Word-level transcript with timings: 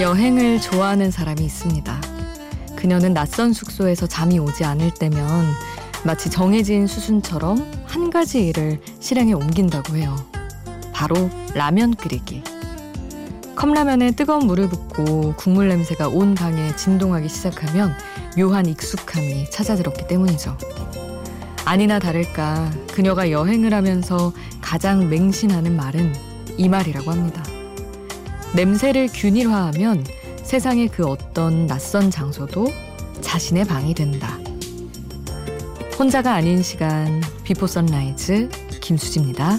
여행을 0.00 0.62
좋아하는 0.62 1.10
사람이 1.10 1.44
있습니다. 1.44 2.00
그녀는 2.74 3.12
낯선 3.12 3.52
숙소에서 3.52 4.06
잠이 4.06 4.38
오지 4.38 4.64
않을 4.64 4.92
때면 4.94 5.44
마치 6.04 6.30
정해진 6.30 6.86
수순처럼 6.86 7.70
한 7.84 8.08
가지 8.08 8.46
일을 8.46 8.80
실행에 8.98 9.34
옮긴다고 9.34 9.96
해요. 9.96 10.16
바로 10.94 11.28
라면 11.52 11.94
끓이기. 11.94 12.42
컵라면에 13.54 14.12
뜨거운 14.12 14.46
물을 14.46 14.70
붓고 14.70 15.34
국물 15.36 15.68
냄새가 15.68 16.08
온 16.08 16.34
방에 16.34 16.74
진동하기 16.76 17.28
시작하면 17.28 17.92
묘한 18.38 18.64
익숙함이 18.64 19.50
찾아들었기 19.50 20.06
때문이죠. 20.06 20.56
아니나 21.66 21.98
다를까 21.98 22.70
그녀가 22.94 23.30
여행을 23.30 23.74
하면서 23.74 24.32
가장 24.62 25.10
맹신하는 25.10 25.76
말은 25.76 26.14
이 26.56 26.70
말이라고 26.70 27.10
합니다. 27.10 27.42
냄새를 28.54 29.08
균일화하면 29.12 30.04
세상의 30.42 30.88
그 30.88 31.06
어떤 31.06 31.66
낯선 31.66 32.10
장소도 32.10 32.68
자신의 33.20 33.64
방이 33.64 33.94
된다. 33.94 34.38
혼자가 35.98 36.34
아닌 36.34 36.62
시간 36.62 37.20
비포 37.44 37.66
선라이즈 37.66 38.48
김수지입니다. 38.80 39.58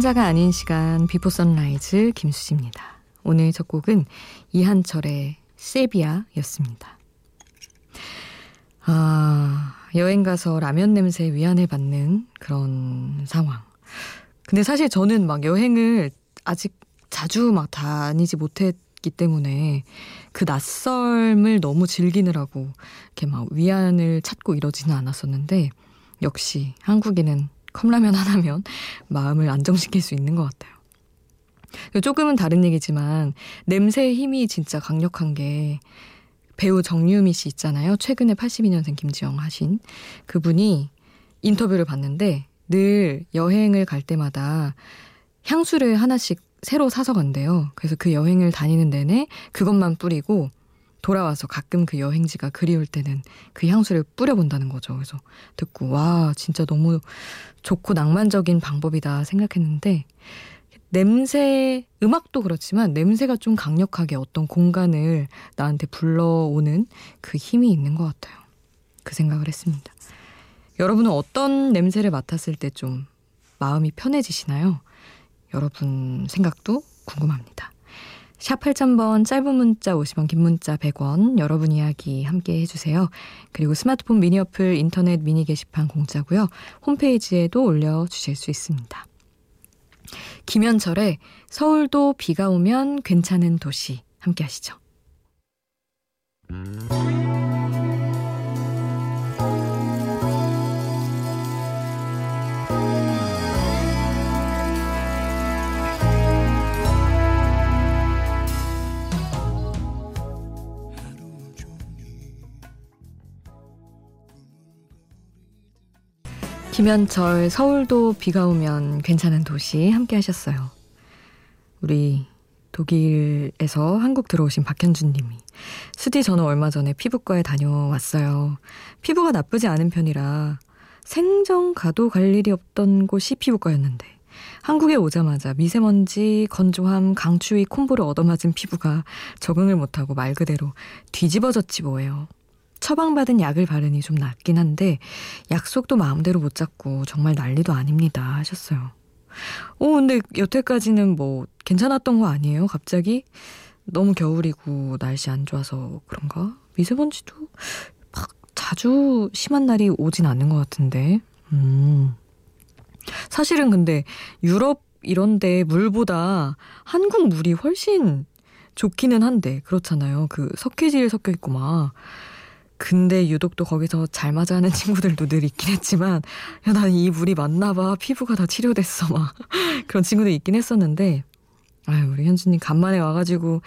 혼자가 0.00 0.24
아닌 0.24 0.50
시간 0.50 1.06
비포 1.06 1.28
선라이즈 1.28 2.12
김수지입니다. 2.14 2.82
오늘 3.22 3.52
첫 3.52 3.68
곡은 3.68 4.06
이한철의 4.50 5.36
세비야였습니다. 5.56 6.98
아, 8.86 9.74
여행 9.96 10.22
가서 10.22 10.58
라면 10.58 10.94
냄새에 10.94 11.34
위안을 11.34 11.66
받는 11.66 12.28
그런 12.40 13.24
상황. 13.26 13.60
근데 14.46 14.62
사실 14.62 14.88
저는 14.88 15.26
막 15.26 15.44
여행을 15.44 16.10
아직 16.44 16.80
자주 17.10 17.52
막 17.52 17.70
다니지 17.70 18.36
못했기 18.36 19.10
때문에 19.10 19.84
그 20.32 20.46
낯섦을 20.48 21.60
너무 21.60 21.86
즐기느라고 21.86 22.72
이렇게 23.08 23.26
막 23.26 23.48
위안을 23.50 24.22
찾고 24.22 24.54
이러지는 24.54 24.96
않았었는데 24.96 25.68
역시 26.22 26.72
한국인은 26.80 27.50
컵라면 27.72 28.14
하나면 28.14 28.64
마음을 29.08 29.48
안정시킬 29.48 30.02
수 30.02 30.14
있는 30.14 30.34
것 30.34 30.44
같아요. 30.44 30.80
조금은 32.00 32.36
다른 32.36 32.64
얘기지만 32.64 33.32
냄새의 33.66 34.14
힘이 34.14 34.48
진짜 34.48 34.80
강력한 34.80 35.34
게 35.34 35.78
배우 36.56 36.82
정유미 36.82 37.32
씨 37.32 37.48
있잖아요. 37.48 37.96
최근에 37.96 38.34
82년생 38.34 38.96
김지영 38.96 39.38
하신 39.38 39.78
그분이 40.26 40.90
인터뷰를 41.42 41.84
봤는데 41.84 42.46
늘 42.68 43.24
여행을 43.34 43.84
갈 43.86 44.02
때마다 44.02 44.74
향수를 45.44 45.96
하나씩 45.96 46.40
새로 46.62 46.90
사서 46.90 47.14
간대요. 47.14 47.70
그래서 47.74 47.96
그 47.98 48.12
여행을 48.12 48.52
다니는 48.52 48.90
내내 48.90 49.26
그것만 49.52 49.96
뿌리고 49.96 50.50
돌아와서 51.02 51.46
가끔 51.46 51.86
그 51.86 51.98
여행지가 51.98 52.50
그리울 52.50 52.86
때는 52.86 53.22
그 53.52 53.66
향수를 53.66 54.04
뿌려본다는 54.16 54.68
거죠. 54.68 54.94
그래서 54.94 55.18
듣고, 55.56 55.90
와, 55.90 56.32
진짜 56.36 56.64
너무 56.64 57.00
좋고 57.62 57.94
낭만적인 57.94 58.60
방법이다 58.60 59.24
생각했는데, 59.24 60.04
냄새, 60.90 61.86
음악도 62.02 62.42
그렇지만 62.42 62.92
냄새가 62.92 63.36
좀 63.36 63.54
강력하게 63.54 64.16
어떤 64.16 64.46
공간을 64.46 65.28
나한테 65.56 65.86
불러오는 65.86 66.86
그 67.20 67.38
힘이 67.38 67.70
있는 67.70 67.94
것 67.94 68.04
같아요. 68.04 68.36
그 69.04 69.14
생각을 69.14 69.46
했습니다. 69.46 69.92
여러분은 70.80 71.10
어떤 71.10 71.72
냄새를 71.72 72.10
맡았을 72.10 72.54
때 72.56 72.70
좀 72.70 73.06
마음이 73.58 73.92
편해지시나요? 73.92 74.80
여러분 75.54 76.26
생각도 76.28 76.82
궁금합니다. 77.04 77.69
샵 78.40 78.58
8000번 78.60 79.24
짧은 79.26 79.54
문자 79.54 79.94
50원 79.94 80.26
긴 80.26 80.40
문자 80.40 80.76
100원 80.76 81.38
여러분 81.38 81.70
이야기 81.72 82.24
함께 82.24 82.60
해주세요. 82.62 83.10
그리고 83.52 83.74
스마트폰 83.74 84.18
미니 84.18 84.38
어플 84.38 84.76
인터넷 84.76 85.20
미니 85.20 85.44
게시판 85.44 85.86
공짜고요. 85.88 86.48
홈페이지에도 86.84 87.62
올려주실 87.62 88.34
수 88.34 88.50
있습니다. 88.50 89.06
김현철의 90.46 91.18
서울도 91.48 92.14
비가 92.14 92.48
오면 92.48 93.02
괜찮은 93.02 93.58
도시 93.58 94.00
함께 94.18 94.42
하시죠. 94.42 94.74
김현철 116.80 117.50
서울도 117.50 118.14
비가 118.14 118.46
오면 118.46 119.02
괜찮은 119.02 119.44
도시 119.44 119.90
함께 119.90 120.16
하셨어요. 120.16 120.70
우리 121.82 122.26
독일에서 122.72 123.98
한국 123.98 124.28
들어오신 124.28 124.64
박현준 124.64 125.12
님이 125.12 125.36
수디 125.98 126.22
저는 126.22 126.42
얼마 126.42 126.70
전에 126.70 126.94
피부과에 126.94 127.42
다녀왔어요. 127.42 128.56
피부가 129.02 129.30
나쁘지 129.30 129.66
않은 129.68 129.90
편이라 129.90 130.58
생정 131.04 131.74
가도 131.74 132.08
갈 132.08 132.34
일이 132.34 132.50
없던 132.50 133.08
곳이 133.08 133.34
피부과였는데 133.34 134.06
한국에 134.62 134.94
오자마자 134.94 135.52
미세먼지, 135.52 136.46
건조함, 136.48 137.14
강추위 137.14 137.66
콤보를 137.66 138.02
얻어맞은 138.06 138.54
피부가 138.54 139.04
적응을 139.38 139.76
못하고 139.76 140.14
말 140.14 140.32
그대로 140.32 140.72
뒤집어졌지 141.12 141.82
뭐예요. 141.82 142.26
처방받은 142.80 143.40
약을 143.40 143.66
바르니 143.66 144.00
좀 144.00 144.16
낫긴 144.16 144.58
한데 144.58 144.98
약속도 145.50 145.96
마음대로 145.96 146.40
못 146.40 146.54
잡고 146.54 147.04
정말 147.04 147.34
난리도 147.34 147.72
아닙니다 147.72 148.22
하셨어요. 148.22 148.90
오 149.78 149.94
근데 149.94 150.20
여태까지는 150.36 151.16
뭐 151.16 151.46
괜찮았던 151.64 152.20
거 152.20 152.26
아니에요? 152.26 152.66
갑자기 152.66 153.24
너무 153.84 154.12
겨울이고 154.12 154.96
날씨 154.98 155.30
안 155.30 155.46
좋아서 155.46 156.00
그런가? 156.06 156.56
미세먼지도 156.76 157.34
막 158.12 158.28
자주 158.54 159.30
심한 159.32 159.66
날이 159.66 159.90
오진 159.90 160.26
않는 160.26 160.48
것 160.48 160.56
같은데. 160.56 161.20
음. 161.52 162.14
사실은 163.28 163.70
근데 163.70 164.04
유럽 164.42 164.82
이런데 165.02 165.64
물보다 165.64 166.56
한국 166.84 167.28
물이 167.28 167.54
훨씬 167.54 168.26
좋기는 168.74 169.22
한데 169.22 169.60
그렇잖아요. 169.64 170.26
그 170.28 170.50
석회질 170.56 171.08
섞여 171.08 171.32
있고 171.32 171.52
막 171.52 171.92
근데 172.82 173.28
유독 173.28 173.56
또 173.56 173.64
거기서 173.66 174.06
잘 174.06 174.32
맞아 174.32 174.56
하는 174.56 174.72
친구들도 174.72 175.26
늘 175.26 175.44
있긴 175.44 175.70
했지만 175.74 176.22
야 176.66 176.72
난 176.72 176.88
이 176.90 177.10
물이 177.10 177.34
맞나 177.34 177.74
봐. 177.74 177.94
피부가 178.00 178.34
다 178.34 178.46
치료됐어. 178.46 179.08
막 179.12 179.34
그런 179.86 180.02
친구들 180.02 180.32
있긴 180.32 180.54
했었는데 180.54 181.22
아유 181.86 182.10
우리 182.10 182.24
현주님 182.24 182.58
간만에 182.58 182.98
와가지고 182.98 183.60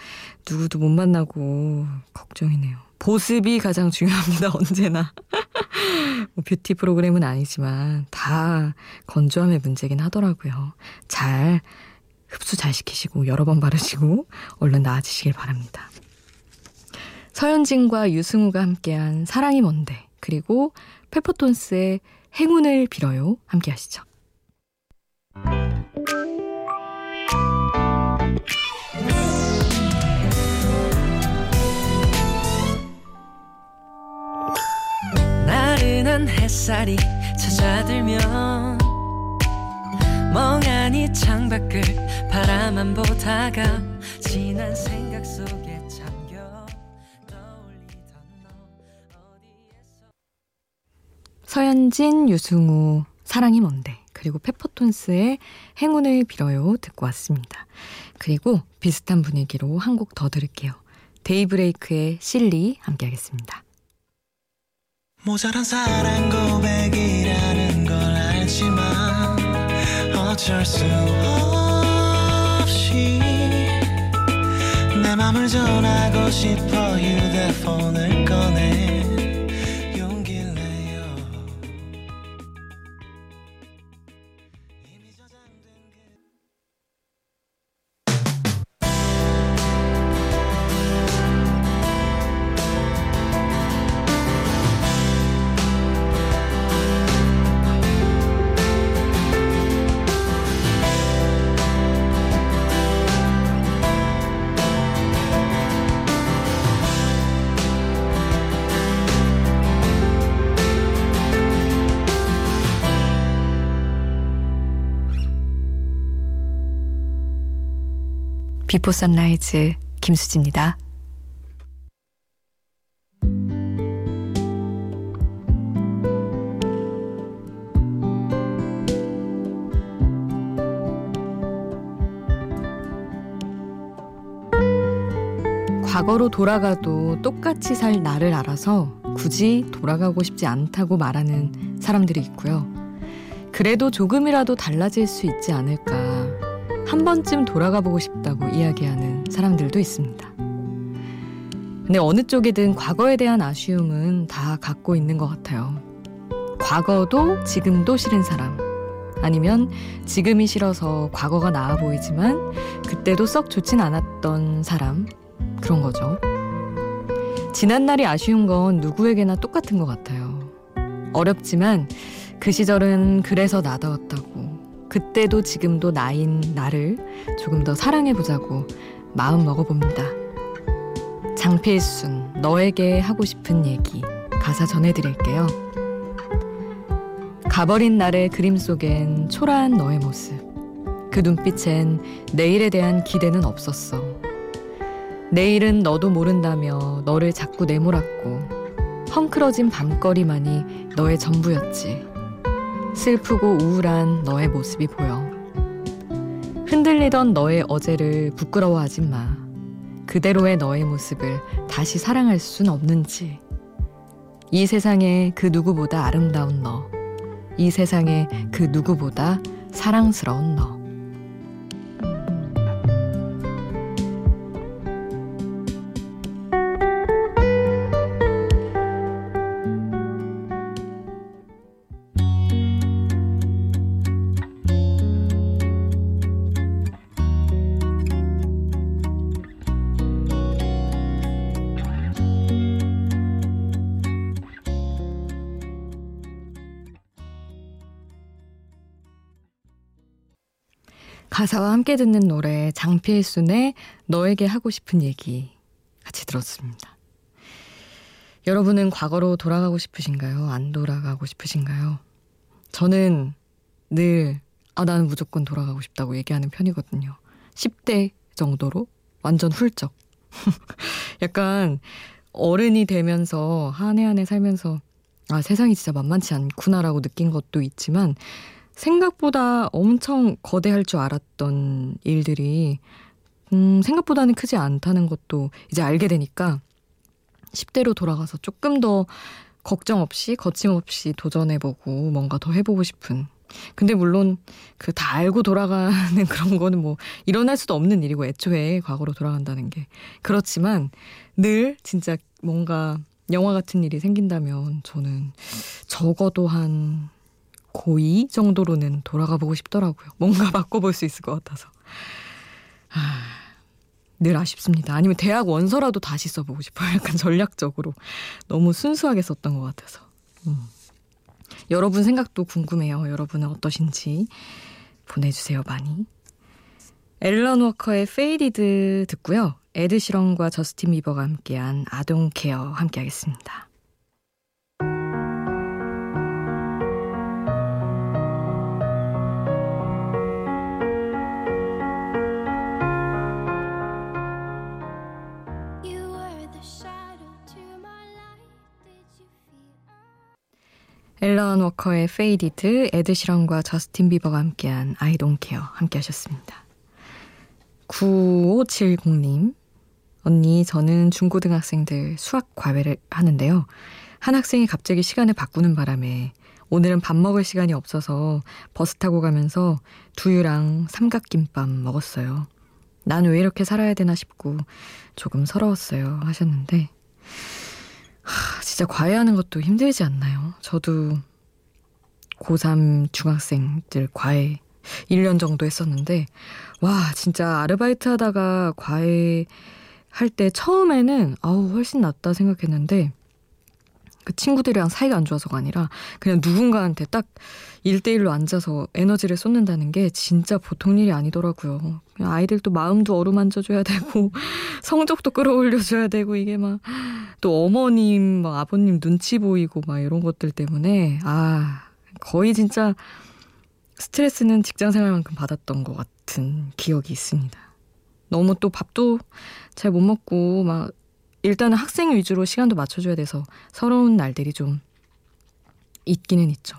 누구도 0.50 0.80
못 0.80 0.88
만나고 0.88 1.86
걱정이네요. 2.12 2.76
보습이 2.98 3.60
가장 3.60 3.90
중요합니다 3.92 4.50
언제나. 4.58 5.12
뭐 6.34 6.42
뷰티 6.44 6.74
프로그램은 6.74 7.22
아니지만 7.22 8.06
다 8.10 8.74
건조함의 9.06 9.60
문제긴 9.62 10.00
하더라고요. 10.00 10.72
잘 11.06 11.60
흡수 12.26 12.56
잘 12.56 12.72
시키시고 12.74 13.28
여러 13.28 13.44
번 13.44 13.60
바르시고 13.60 14.26
얼른 14.58 14.82
나아지시길 14.82 15.34
바랍니다 15.34 15.88
서현진과 17.34 18.12
유승우가 18.12 18.62
함께한 18.62 19.24
사랑이 19.24 19.60
뭔데 19.60 20.06
그리고 20.20 20.72
페퍼톤스의 21.10 22.00
행운을 22.40 22.86
빌어요 22.86 23.36
함께 23.46 23.72
하시죠. 23.72 24.02
나른한 35.44 36.28
햇살이 36.28 36.96
찾아들면 37.38 38.78
멍하니 40.32 41.12
창밖을 41.12 41.82
바라만 42.30 42.94
보다가 42.94 43.82
지난 44.20 44.74
생각 44.74 45.24
속에 45.26 45.73
서현진, 51.58 52.28
유승우, 52.30 53.04
사랑이 53.22 53.60
뭔데 53.60 53.96
그리고 54.12 54.40
페퍼톤스의 54.40 55.38
행운을 55.80 56.24
빌어요 56.24 56.74
듣고 56.80 57.06
왔습니다. 57.06 57.66
그리고 58.18 58.60
비슷한 58.80 59.22
분위기로 59.22 59.78
한 59.78 59.96
곡 59.96 60.16
더 60.16 60.28
들을게요. 60.28 60.72
데이브레이크의 61.22 62.18
실리 62.20 62.76
함께 62.80 63.06
하겠습니다. 63.06 63.62
모자란 65.22 65.62
사랑 65.62 66.28
고백이라는 66.28 67.84
걸 67.86 67.96
알지만 68.00 69.38
어쩔 70.16 70.66
수 70.66 70.84
없이 72.58 73.20
내 75.04 75.14
맘을 75.14 75.46
전하고 75.46 76.32
싶어 76.32 76.98
휴대폰을 76.98 78.13
비포 118.74 118.90
선라이즈 118.90 119.74
김수지입니다. 120.00 120.76
과거로 135.84 136.30
돌아가도 136.30 137.22
똑같이 137.22 137.76
살 137.76 138.02
나를 138.02 138.34
알아서 138.34 138.92
굳이 139.14 139.64
돌아가고 139.70 140.24
싶지 140.24 140.46
않다고 140.46 140.96
말하는 140.96 141.78
사람들이 141.80 142.20
있고요. 142.22 142.66
그래도 143.52 143.92
조금이라도 143.92 144.56
달라질 144.56 145.06
수 145.06 145.26
있지 145.26 145.52
않을까 145.52 146.03
한 146.86 147.04
번쯤 147.04 147.44
돌아가 147.44 147.80
보고 147.80 147.98
싶다고 147.98 148.48
이야기하는 148.48 149.24
사람들도 149.30 149.78
있습니다. 149.78 150.34
근데 150.36 151.98
어느 151.98 152.22
쪽이든 152.22 152.74
과거에 152.74 153.16
대한 153.16 153.42
아쉬움은 153.42 154.26
다 154.26 154.56
갖고 154.60 154.96
있는 154.96 155.18
것 155.18 155.26
같아요. 155.28 155.74
과거도 156.58 157.44
지금도 157.44 157.96
싫은 157.96 158.22
사람. 158.22 158.56
아니면 159.22 159.70
지금이 160.04 160.46
싫어서 160.46 161.10
과거가 161.12 161.50
나아 161.50 161.76
보이지만 161.76 162.52
그때도 162.86 163.26
썩 163.26 163.50
좋진 163.50 163.80
않았던 163.80 164.62
사람. 164.62 165.06
그런 165.60 165.82
거죠. 165.82 166.18
지난날이 167.52 168.06
아쉬운 168.06 168.46
건 168.46 168.80
누구에게나 168.80 169.36
똑같은 169.36 169.78
것 169.78 169.86
같아요. 169.86 170.50
어렵지만 171.12 171.88
그 172.40 172.50
시절은 172.50 173.22
그래서 173.22 173.60
나다웠다고 173.60 174.53
그때도 174.94 175.42
지금도 175.42 175.90
나인 175.90 176.40
나를 176.54 176.96
조금 177.40 177.64
더 177.64 177.74
사랑해보자고 177.74 178.64
마음 179.12 179.44
먹어봅니다. 179.44 180.04
장필순, 181.36 182.34
너에게 182.40 183.00
하고 183.00 183.24
싶은 183.24 183.66
얘기. 183.66 184.02
가사 184.30 184.64
전해드릴게요. 184.66 185.48
가버린 187.50 187.98
날의 187.98 188.28
그림 188.28 188.56
속엔 188.56 189.30
초라한 189.30 189.72
너의 189.72 189.98
모습. 189.98 190.38
그 191.10 191.18
눈빛엔 191.18 192.00
내일에 192.32 192.70
대한 192.70 193.02
기대는 193.02 193.44
없었어. 193.44 194.00
내일은 195.32 195.80
너도 195.80 196.08
모른다며 196.08 197.02
너를 197.04 197.32
자꾸 197.32 197.64
내몰았고, 197.64 198.38
헝클어진 199.12 199.70
밤거리만이 199.70 200.90
너의 200.94 201.18
전부였지. 201.18 202.13
슬프고 202.94 203.58
우울한 203.60 204.22
너의 204.22 204.48
모습이 204.48 204.86
보여. 204.86 205.28
흔들리던 206.66 207.34
너의 207.34 207.64
어제를 207.68 208.30
부끄러워하지 208.36 209.02
마. 209.02 209.36
그대로의 210.06 210.56
너의 210.56 210.84
모습을 210.84 211.40
다시 211.68 211.98
사랑할 211.98 212.38
순 212.38 212.68
없는지. 212.68 213.40
이 214.50 214.66
세상에 214.66 215.32
그 215.34 215.46
누구보다 215.46 216.04
아름다운 216.04 216.62
너. 216.62 216.88
이 217.56 217.70
세상에 217.70 218.28
그 218.52 218.64
누구보다 218.64 219.40
사랑스러운 219.72 220.54
너. 220.54 220.83
가사와 251.30 251.72
함께 251.72 251.96
듣는 251.96 252.20
노래 252.28 252.70
장필순의 252.72 253.74
너에게 254.06 254.46
하고 254.46 254.70
싶은 254.70 255.02
얘기 255.02 255.50
같이 256.04 256.26
들었습니다. 256.26 256.96
여러분은 258.46 258.90
과거로 258.90 259.36
돌아가고 259.36 259.78
싶으신가요? 259.78 260.50
안 260.50 260.70
돌아가고 260.72 261.26
싶으신가요? 261.26 261.98
저는 262.72 263.32
늘, 263.90 264.40
아, 264.74 264.84
나는 264.84 265.06
무조건 265.06 265.44
돌아가고 265.44 265.80
싶다고 265.80 266.16
얘기하는 266.16 266.50
편이거든요. 266.50 267.16
10대 267.54 268.10
정도로 268.34 268.86
완전 269.22 269.50
훌쩍. 269.50 269.92
약간 271.22 271.78
어른이 272.32 272.84
되면서 272.86 273.70
한 273.70 273.98
해 273.98 274.04
한 274.04 274.18
해 274.18 274.24
살면서 274.24 274.80
아, 275.30 275.40
세상이 275.40 275.74
진짜 275.74 275.92
만만치 275.92 276.34
않구나라고 276.34 277.00
느낀 277.00 277.30
것도 277.30 277.62
있지만 277.62 278.14
생각보다 278.74 279.68
엄청 279.72 280.36
거대할 280.42 280.84
줄 280.84 281.00
알았던 281.00 281.98
일들이 282.04 282.78
음, 283.52 283.82
생각보다는 283.82 284.34
크지 284.34 284.56
않다는 284.56 285.06
것도 285.06 285.50
이제 285.70 285.82
알게 285.82 286.08
되니까 286.08 286.60
10대로 287.52 287.94
돌아가서 287.94 288.38
조금 288.38 288.80
더 288.80 289.06
걱정 289.62 290.00
없이 290.00 290.34
거침없이 290.36 291.14
도전해보고 291.16 292.10
뭔가 292.10 292.38
더 292.38 292.52
해보고 292.52 292.82
싶은. 292.82 293.26
근데 293.76 293.94
물론 293.94 294.36
그 294.78 294.92
다 294.92 295.14
알고 295.14 295.42
돌아가는 295.44 295.92
그런 296.26 296.58
거는 296.58 296.82
뭐 296.82 296.96
일어날 297.26 297.56
수도 297.56 297.74
없는 297.74 298.02
일이고 298.02 298.26
애초에 298.26 298.80
과거로 298.80 299.12
돌아간다는 299.12 299.70
게. 299.70 299.86
그렇지만 300.22 300.90
늘 301.36 301.76
진짜 301.84 302.16
뭔가 302.42 302.98
영화 303.32 303.52
같은 303.52 303.84
일이 303.84 304.00
생긴다면 304.00 304.80
저는 304.82 305.32
적어도 305.86 306.48
한 306.48 307.08
고2 307.74 308.30
정도로는 308.30 309.02
돌아가 309.04 309.36
보고 309.36 309.54
싶더라고요. 309.54 310.08
뭔가 310.16 310.50
바꿔볼 310.52 310.94
수 310.94 311.04
있을 311.04 311.20
것 311.20 311.34
같아서. 311.34 311.68
아, 312.90 313.22
늘 314.18 314.36
아쉽습니다. 314.36 314.94
아니면 314.94 315.16
대학 315.16 315.48
원서라도 315.48 316.00
다시 316.00 316.28
써보고 316.28 316.62
싶어요. 316.62 316.88
약간 316.96 317.16
전략적으로. 317.16 317.92
너무 318.48 318.72
순수하게 318.72 319.20
썼던 319.20 319.58
것 319.58 319.60
같아서. 319.60 320.00
음. 320.46 320.56
여러분 321.70 322.02
생각도 322.04 322.44
궁금해요. 322.44 323.08
여러분은 323.10 323.48
어떠신지 323.48 324.26
보내주세요, 325.06 325.62
많이. 325.66 326.06
앨런 327.20 327.60
워커의 327.60 328.06
Faded 328.06 329.06
듣고요. 329.08 329.54
에드 329.74 329.98
시런과 329.98 330.50
저스틴 330.50 330.92
비버가 330.92 331.22
함께한 331.22 331.84
I 331.90 331.97
Don't 331.97 332.30
Care 332.32 332.70
함께 332.70 333.00
하겠습니다. 333.00 333.68
앨런 351.24 351.62
워커의 351.62 352.08
Faded, 352.14 352.90
에드시런과 352.92 353.62
저스틴 353.62 354.10
비버가 354.10 354.36
함께한 354.36 354.94
Don't 354.96 355.42
Care 355.42 355.64
함께 355.72 355.98
하셨습니다. 355.98 356.66
9570님, 357.88 359.54
언니, 360.24 360.66
저는 360.66 361.10
중고등학생들 361.10 362.16
수학 362.18 362.54
과외를 362.54 362.98
하는데요. 363.10 363.64
한 364.18 364.34
학생이 364.34 364.66
갑자기 364.66 365.02
시간을 365.02 365.32
바꾸는 365.32 365.74
바람에 365.74 366.34
오늘은 366.68 367.00
밥 367.00 367.16
먹을 367.16 367.42
시간이 367.42 367.72
없어서 367.72 368.42
버스 368.74 368.96
타고 368.96 369.22
가면서 369.22 369.80
두유랑 370.16 370.88
삼각김밥 370.90 371.70
먹었어요. 371.70 372.46
난 373.04 373.24
왜 373.24 373.40
이렇게 373.40 373.64
살아야 373.64 373.94
되나 373.94 374.14
싶고 374.14 374.58
조금 375.16 375.46
서러웠어요. 375.46 376.20
하셨는데, 376.22 376.90
하, 378.24 378.60
진짜 378.62 378.86
과외하는 378.86 379.34
것도 379.36 379.60
힘들지 379.60 380.02
않나요? 380.02 380.54
저도 380.60 381.18
고3 382.40 383.12
중학생들 383.12 384.08
과외 384.12 384.58
1년 385.10 385.38
정도 385.38 385.64
했었는데, 385.66 386.26
와, 386.80 387.12
진짜 387.14 387.60
아르바이트 387.60 388.08
하다가 388.08 388.74
과외 388.76 389.46
할 390.10 390.28
때 390.30 390.48
처음에는 390.50 391.36
아우, 391.42 391.70
훨씬 391.72 392.00
낫다 392.00 392.32
생각했는데, 392.34 393.12
그 394.24 394.34
친구들이랑 394.34 394.88
사이가 394.88 395.16
안 395.16 395.24
좋아서가 395.24 395.56
아니라 395.56 395.88
그냥 396.18 396.40
누군가한테 396.42 397.04
딱 397.06 397.26
1대1로 397.84 398.30
앉아서 398.30 398.88
에너지를 398.94 399.36
쏟는다는 399.36 399.92
게 399.92 400.08
진짜 400.10 400.58
보통 400.58 400.98
일이 400.98 401.12
아니더라고요. 401.12 402.00
아이들도 402.20 402.70
마음도 402.70 403.18
어루만져줘야 403.18 403.82
되고 403.82 404.32
성적도 404.82 405.30
끌어올려줘야 405.30 406.08
되고 406.08 406.36
이게 406.36 406.56
막 406.56 406.80
또 407.44 407.66
어머님, 407.66 408.40
막 408.40 408.56
아버님 408.58 409.00
눈치 409.00 409.38
보이고 409.38 409.82
막 409.86 410.00
이런 410.00 410.20
것들 410.20 410.50
때문에 410.50 411.20
아 411.24 411.82
거의 412.18 412.54
진짜 412.54 412.94
스트레스는 413.96 414.62
직장 414.62 414.90
생활만큼 414.92 415.34
받았던 415.34 415.84
것 415.84 415.94
같은 415.94 416.72
기억이 416.78 417.12
있습니다. 417.12 417.58
너무 418.30 418.54
또 418.58 418.70
밥도 418.70 419.18
잘 419.74 419.90
못 419.92 420.00
먹고 420.00 420.64
막 420.64 420.90
일단은 421.44 421.76
학생 421.76 422.10
위주로 422.16 422.44
시간도 422.44 422.74
맞춰줘야 422.74 423.14
돼서 423.14 423.44
서러운 423.70 424.16
날들이 424.16 424.52
좀 424.52 424.80
있기는 426.04 426.50
있죠. 426.50 426.76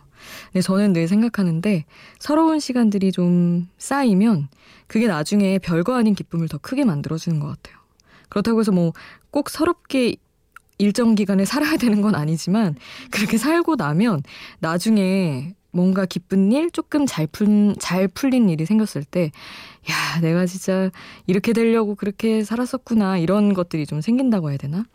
근데 0.52 0.62
저는 0.62 0.92
늘 0.92 1.08
생각하는데 1.08 1.86
서러운 2.20 2.60
시간들이 2.60 3.12
좀 3.14 3.70
쌓이면 3.78 4.50
그게 4.88 5.08
나중에 5.08 5.60
별거 5.60 5.96
아닌 5.96 6.14
기쁨을 6.16 6.50
더 6.50 6.58
크게 6.58 6.84
만들어주는 6.84 7.40
것 7.40 7.48
같아요. 7.48 7.78
그렇다고 8.28 8.60
해서 8.60 8.74
뭐 8.74 8.92
꼭 9.36 9.50
서럽게 9.50 10.16
일정 10.78 11.14
기간에 11.14 11.44
살아야 11.44 11.76
되는 11.76 12.02
건 12.02 12.16
아니지만 12.16 12.76
그렇게 13.12 13.38
살고 13.38 13.76
나면 13.76 14.24
나중에 14.60 15.56
뭔가 15.72 16.06
기쁜 16.06 16.54
일, 16.54 16.72
조금 16.72 17.06
잘, 17.06 17.28
풀, 17.28 17.76
잘 17.78 18.08
풀린 18.08 18.48
일이 18.48 18.66
생겼을 18.66 19.04
때, 19.04 19.32
야, 19.90 20.20
내가 20.22 20.46
진짜 20.46 20.90
이렇게 21.28 21.54
되려고 21.54 21.96
그렇게 21.96 22.44
살았었구나, 22.44 23.18
이런 23.20 23.54
것들이 23.54 23.86
좀 23.86 24.02
생긴다고 24.02 24.50
해야 24.50 24.58
되나? 24.58 24.86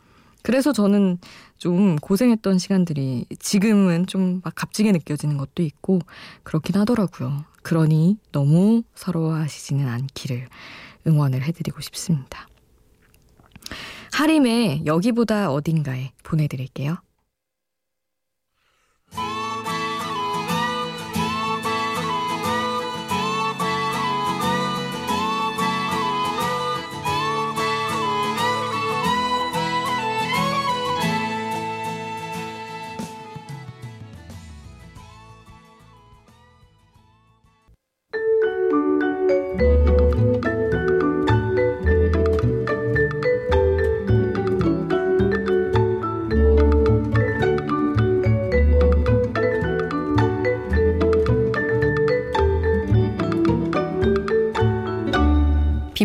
그래서 0.43 0.73
저는 0.73 1.19
좀 1.59 1.97
고생했던 1.97 2.59
시간들이 2.59 3.27
지금은 3.39 4.07
좀 4.07 4.41
막 4.43 4.55
값지게 4.55 4.91
느껴지는 4.93 5.37
것도 5.37 5.63
있고, 5.63 6.01
그렇긴 6.43 6.77
하더라고요. 6.77 7.45
그러니 7.63 8.17
너무 8.33 8.83
서러워하시지는 8.95 9.87
않기를 9.87 10.49
응원을 11.07 11.43
해드리고 11.43 11.81
싶습니다. 11.83 12.49
하림의 14.13 14.87
여기보다 14.87 15.53
어딘가에 15.53 16.13
보내드릴게요. 16.23 16.97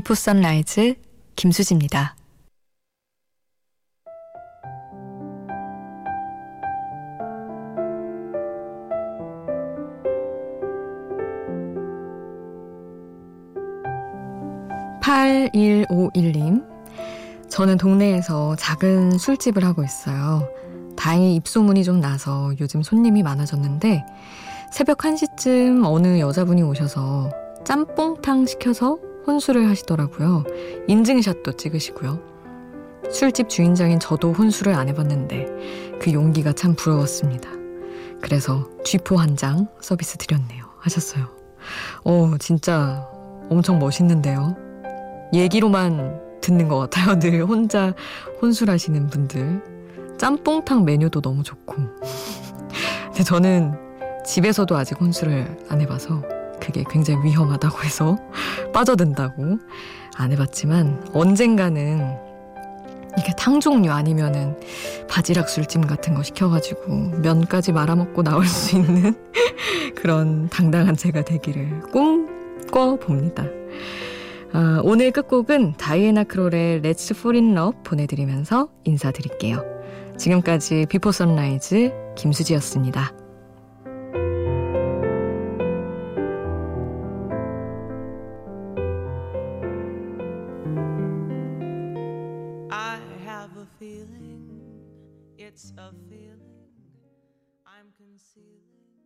비포 0.06 0.14
선라이즈 0.14 0.96
김수지입니다. 1.36 2.16
(8151님) 15.02 16.64
저는 17.50 17.78
동네에서 17.78 18.56
작은 18.58 19.18
술집을 19.18 19.64
하고 19.64 19.84
있어요. 19.84 20.48
다행히 20.96 21.36
입소문이 21.36 21.84
좀 21.84 22.00
나서 22.00 22.54
요즘 22.60 22.84
손님이 22.84 23.24
많아졌는데 23.24 24.06
새벽 24.72 25.00
1시쯤 25.00 25.84
어느 25.84 26.20
여자분이 26.20 26.62
오셔서 26.62 27.32
짬뽕탕 27.64 28.46
시켜서 28.46 29.00
혼술을 29.25 29.70
하시더라고요. 29.70 30.44
인증샷도 30.88 31.53
찍으시고요. 31.53 32.20
술집 33.10 33.50
주인장인 33.50 34.00
저도 34.00 34.34
혼술을 34.34 34.74
안 34.74 34.88
해봤는데 34.89 35.98
그 36.01 36.12
용기가 36.13 36.53
참 36.53 36.75
부러웠습니다. 36.75 37.50
그래서 38.22 38.67
쥐포 38.84 39.17
한 39.17 39.36
장 39.36 39.67
서비스 39.82 40.17
드렸네요. 40.17 40.65
하셨어요. 40.79 41.27
어, 42.03 42.32
진짜 42.39 43.08
엄청 43.50 43.79
멋있는데요. 43.79 44.55
얘기로만 45.34 46.22
듣는 46.41 46.67
것 46.67 46.77
같아요. 46.77 47.17
늘 47.20 47.44
혼자 47.46 47.94
혼술하시는 48.41 49.08
분들. 49.08 50.15
짬뽕탕 50.17 50.86
메뉴도 50.86 51.22
너무 51.22 51.44
좋고. 51.44 51.75
근데 53.08 53.24
저는 53.24 53.74
집에서도 54.25 54.75
아직 54.75 55.00
혼술을 55.00 55.58
안 55.70 55.82
해봐서 55.82 56.24
그게 56.66 56.84
굉장히 56.90 57.24
위험하다고 57.24 57.84
해서 57.84 58.18
빠져든다고 58.74 59.60
안 60.18 60.32
해봤지만 60.32 61.10
언젠가는 61.14 62.18
이게 63.18 63.32
탕 63.38 63.60
종류 63.60 63.92
아니면은 63.92 64.60
바지락 65.08 65.48
술찜 65.48 65.88
같은 65.88 66.16
거 66.16 66.24
시켜가지고 66.24 67.20
면까지 67.22 67.72
말아먹고 67.72 68.24
나올 68.24 68.46
수 68.46 68.76
있는 68.76 69.16
그런 69.96 70.50
당당한 70.50 70.96
제가 70.96 71.24
되기를 71.24 71.82
꿈꿔 71.92 72.98
봅니다. 72.98 73.46
아, 74.52 74.82
오늘 74.84 75.12
끝곡은 75.12 75.76
다이애나 75.78 76.24
크롤의 76.26 76.82
Let's 76.82 77.16
Fall 77.16 77.42
in 77.42 77.58
Love 77.58 77.84
보내드리면서 77.84 78.70
인사드릴게요. 78.84 79.64
지금까지 80.18 80.86
비포 80.90 81.12
선라이즈 81.12 81.92
김수지였습니다. 82.16 83.25